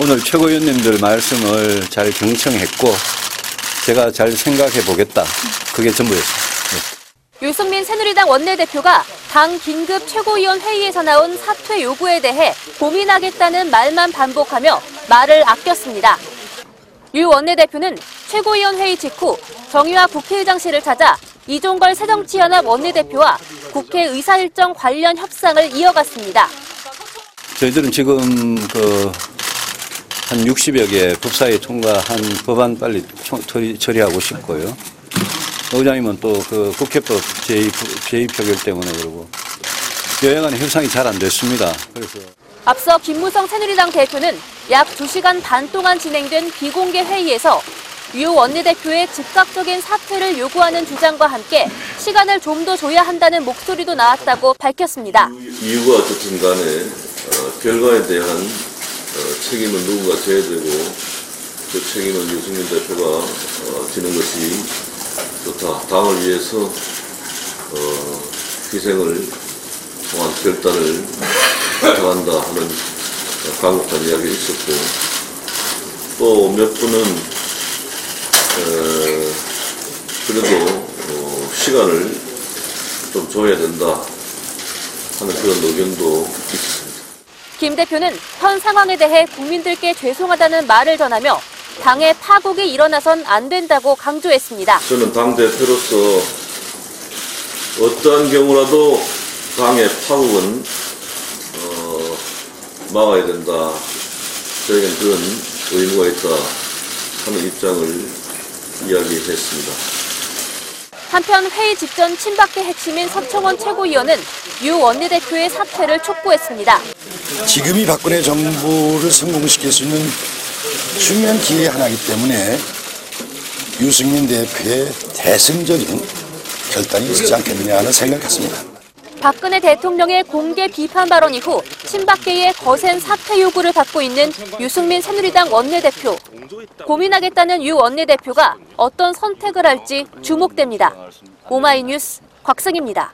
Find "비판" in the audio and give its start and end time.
130.68-131.08